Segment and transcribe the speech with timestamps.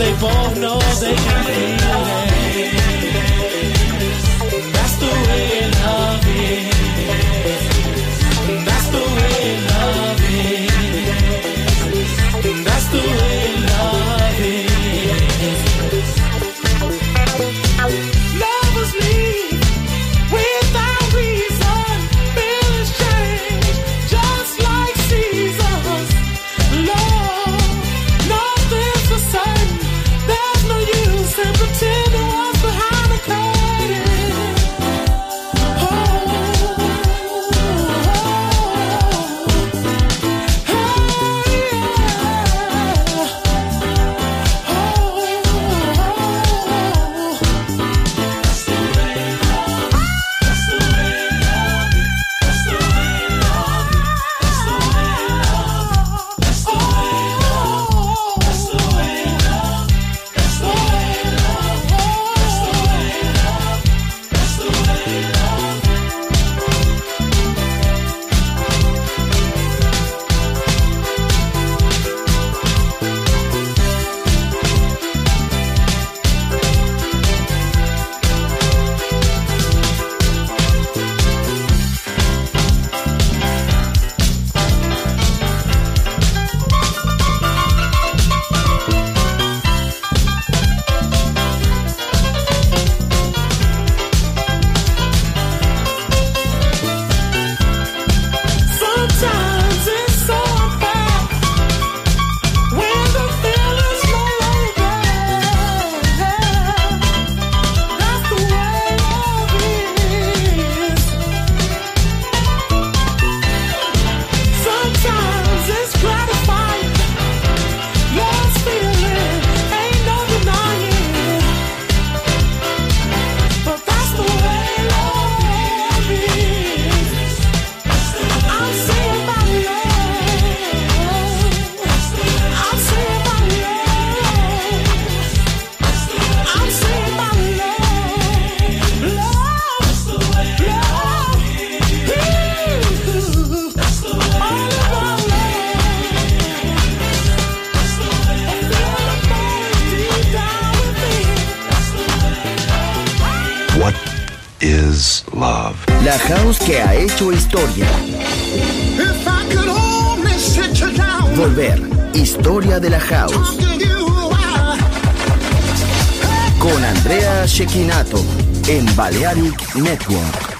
[0.00, 2.29] they both know they can feel it.
[169.20, 170.59] Yannick Network.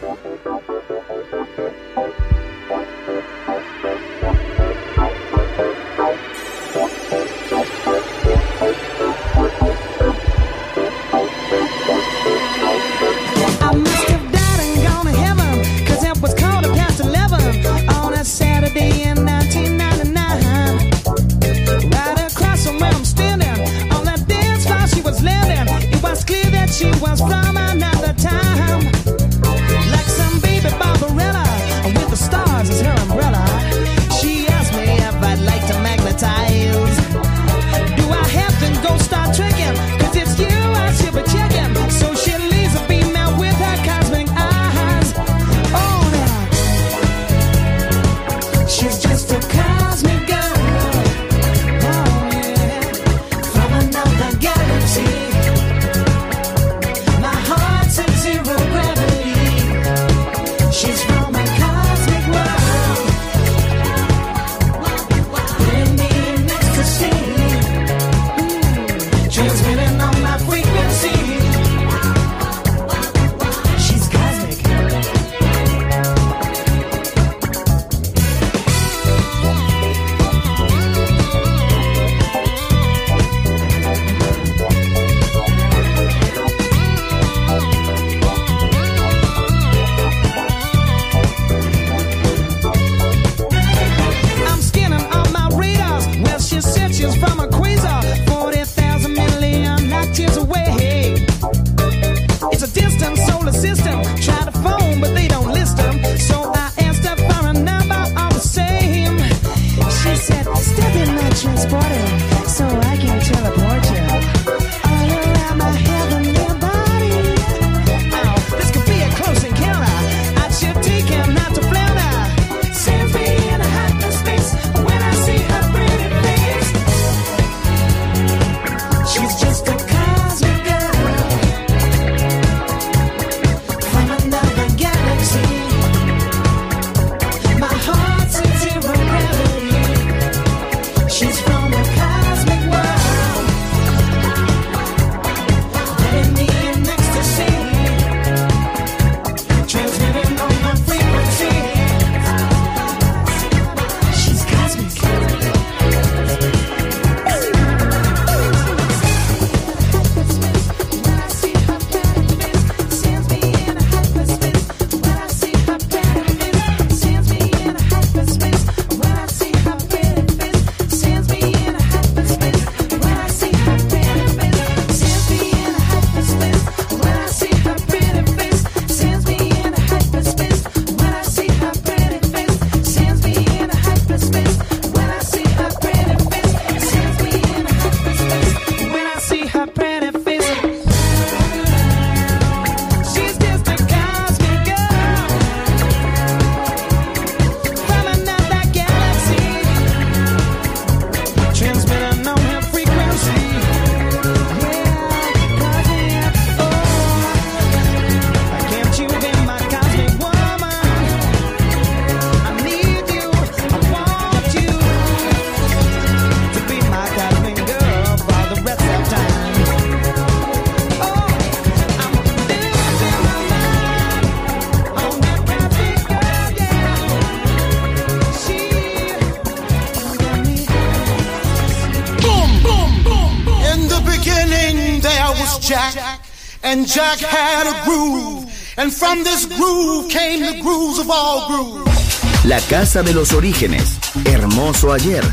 [242.45, 243.97] La casa de los orígenes.
[244.23, 245.23] Hermoso ayer.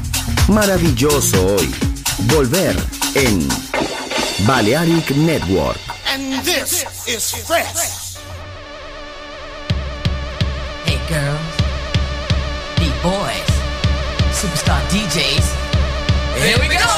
[0.49, 1.73] Maravilloso hoy.
[2.27, 2.77] Volver
[3.15, 3.49] en
[4.47, 5.79] Balearic Network.
[6.13, 8.19] And this is fresh.
[10.85, 11.39] Hey girls.
[12.79, 13.51] Beat boys.
[14.33, 15.47] Superstar DJs.
[16.43, 16.98] Here we go.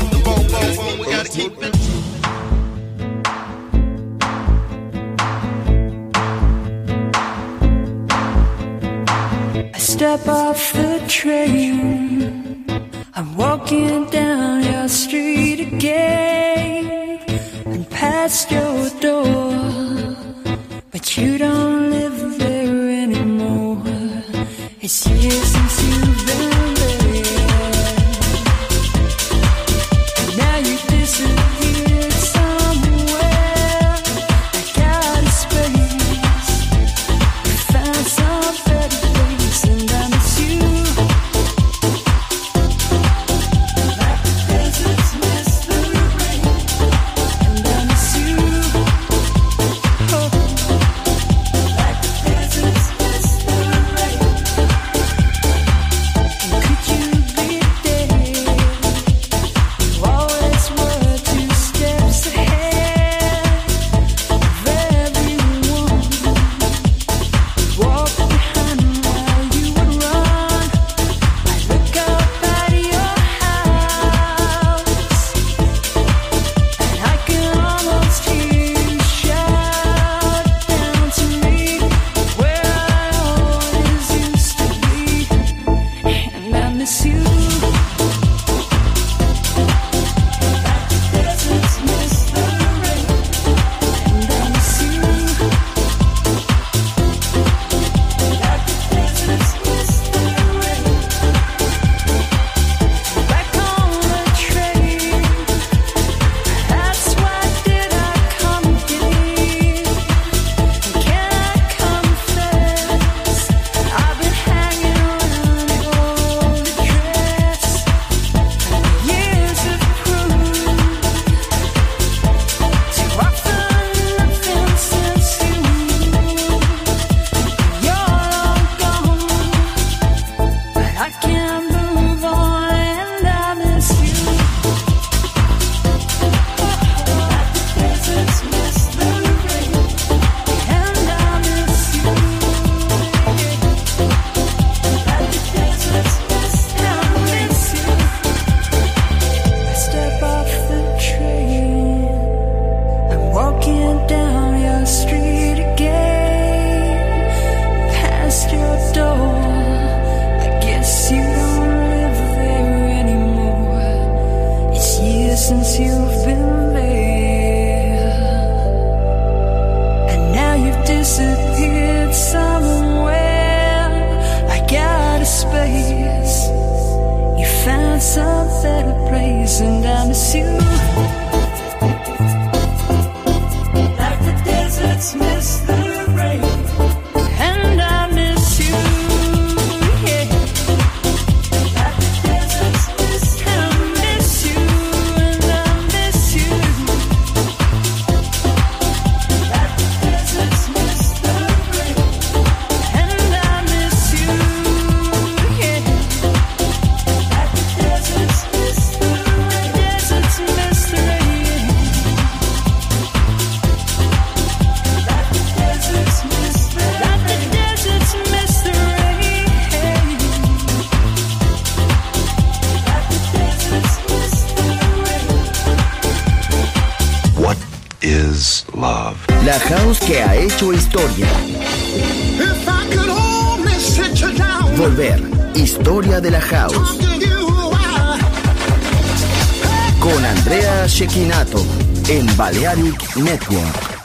[242.71, 244.00] Network.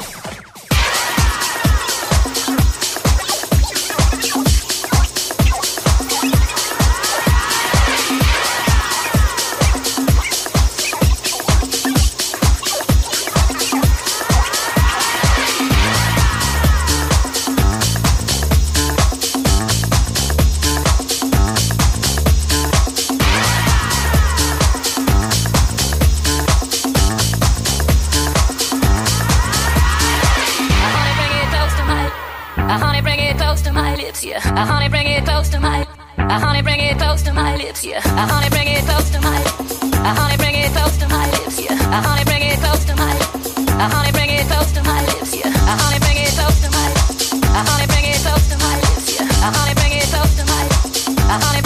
[37.56, 38.00] lips, yeah.
[38.04, 39.82] I honey, bring it close to my lips.
[39.82, 41.72] Uh, honey, bring it to my lips, yeah.
[41.72, 43.12] Uh, honey, bring it to my
[43.88, 45.50] honey, bring it to my lips, yeah.
[45.50, 46.86] Honey, bring it to my
[47.68, 49.26] honey, bring it to my lips, yeah.
[49.56, 51.65] Honey, bring it to my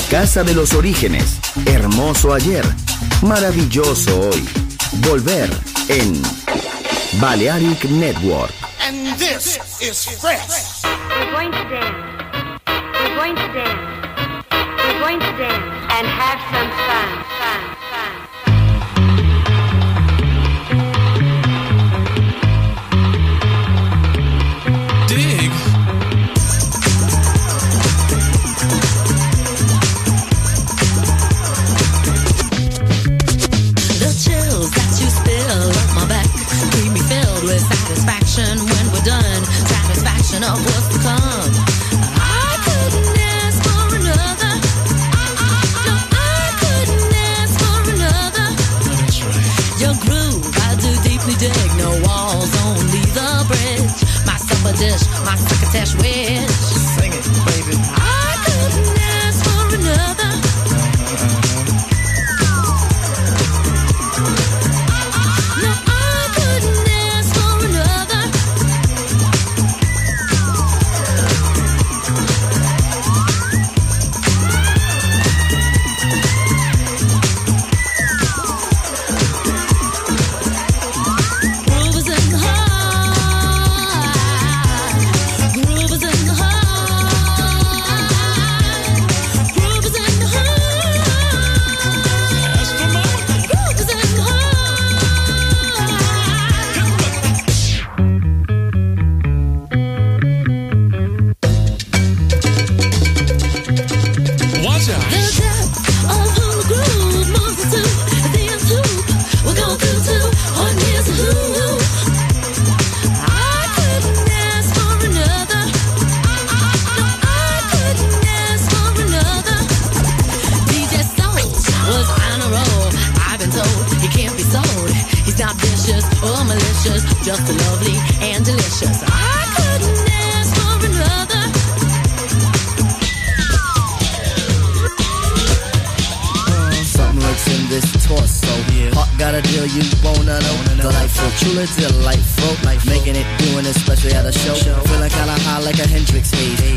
[0.00, 1.38] La casa de los orígenes.
[1.66, 2.64] Hermoso ayer.
[3.20, 4.48] Maravilloso hoy.
[5.06, 5.50] Volver
[5.88, 6.20] en
[7.20, 8.50] Balearic Network.
[8.80, 10.82] And this is fresh.
[10.84, 12.62] We're going to dance.
[12.66, 14.46] We're going to dance.
[14.50, 17.29] We're going to dance and have some fun.
[38.48, 39.44] When we're done.
[39.68, 40.99] Satisfaction of what's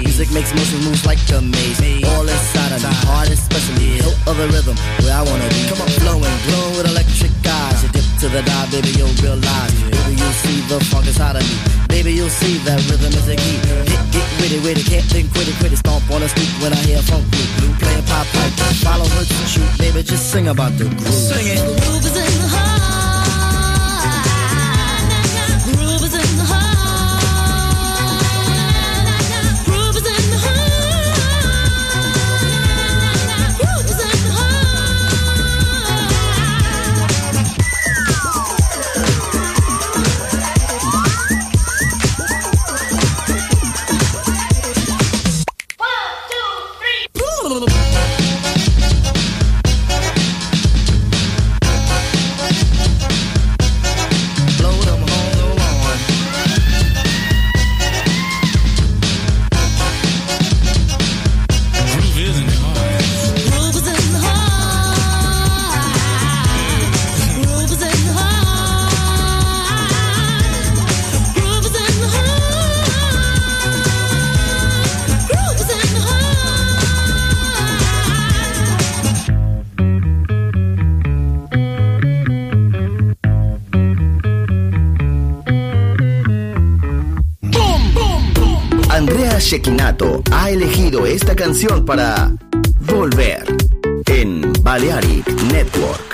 [0.04, 1.82] Music makes motion moves like a maze.
[2.06, 3.98] All inside of me, heart especially.
[3.98, 5.66] Hilt of the rhythm, where I wanna be.
[5.68, 7.84] Come on, flowing, glowing with electric eyes.
[7.84, 9.74] You dip to the dive, baby, you'll realize.
[9.90, 11.58] Baby, you'll see the funk inside of me.
[11.90, 13.58] Baby, you'll see that rhythm is a key.
[13.90, 15.80] Get, get witty, witty, can't think, quit it, quit it.
[15.82, 17.50] Stomp on the street when I hear funk blue.
[17.58, 18.54] Blue playing pop pipe.
[18.86, 21.26] Follow her to shoot, baby, just sing about the groove.
[21.30, 21.60] Sing it.
[21.84, 22.73] Groove is in the heart.
[90.54, 92.32] Elegido esta canción para
[92.82, 93.44] Volver
[94.06, 96.14] en Balearic Network.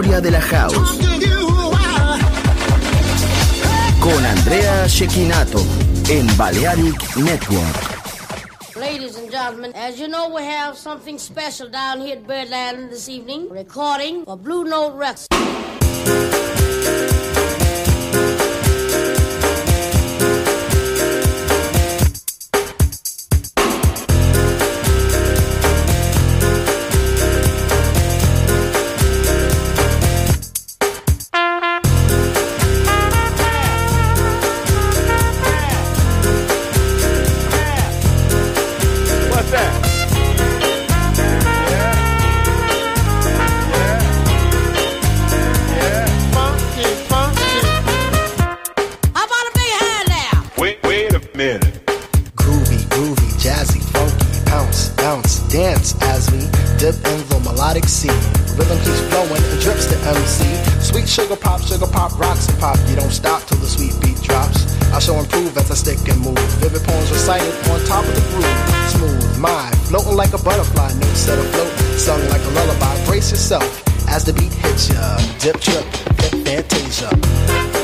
[0.00, 0.74] De la house.
[4.00, 5.62] Con Andrea Shekinato
[6.08, 8.76] en Balearic Network.
[8.76, 13.10] Ladies and gentlemen, as you know, we have something special down here at Birdland this
[13.10, 13.50] evening.
[13.50, 15.29] Recording for Blue Note Records.
[68.30, 68.90] Groove.
[68.92, 72.94] Smooth, mind, floating like a butterfly, notes set afloat, sung like a lullaby.
[73.06, 75.16] Brace yourself as the beat hits ya.
[75.38, 75.84] Dip, trip,
[76.44, 77.79] fantasia.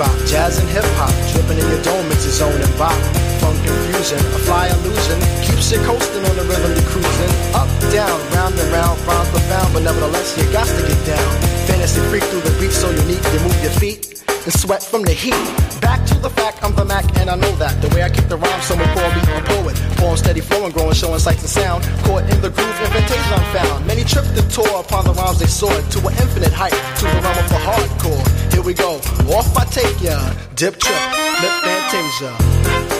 [0.00, 2.96] Drop, jazz and hip hop, dripping in your dome, it's a zone and bop.
[3.36, 7.32] Funk confusion, a fly illusion, keeps you coasting on the rhythm you cruising.
[7.52, 11.30] Up, down, round and round, rhymes profound, but nevertheless you got to get down.
[11.68, 14.09] Fantasy freak through the beat so unique, you move your feet
[14.44, 15.36] and sweat from the heat.
[15.80, 17.80] Back to the fact, I'm the Mac, and I know that.
[17.82, 19.76] The way I kick the rhyme, someone call me a poet.
[19.96, 21.84] Poem steady flowing, growing, showing sights and sound.
[22.04, 23.86] Caught in the groove, invitation I'm found.
[23.86, 27.20] Many tripped and tore upon the rhymes they soared to an infinite height, to the
[27.20, 28.52] realm of the hardcore.
[28.52, 28.96] Here we go,
[29.34, 30.18] off I take ya.
[30.54, 31.02] Dip trip,
[31.42, 32.99] lip fantasia.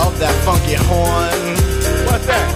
[0.00, 1.56] of that funky horn.
[2.06, 2.55] What's that?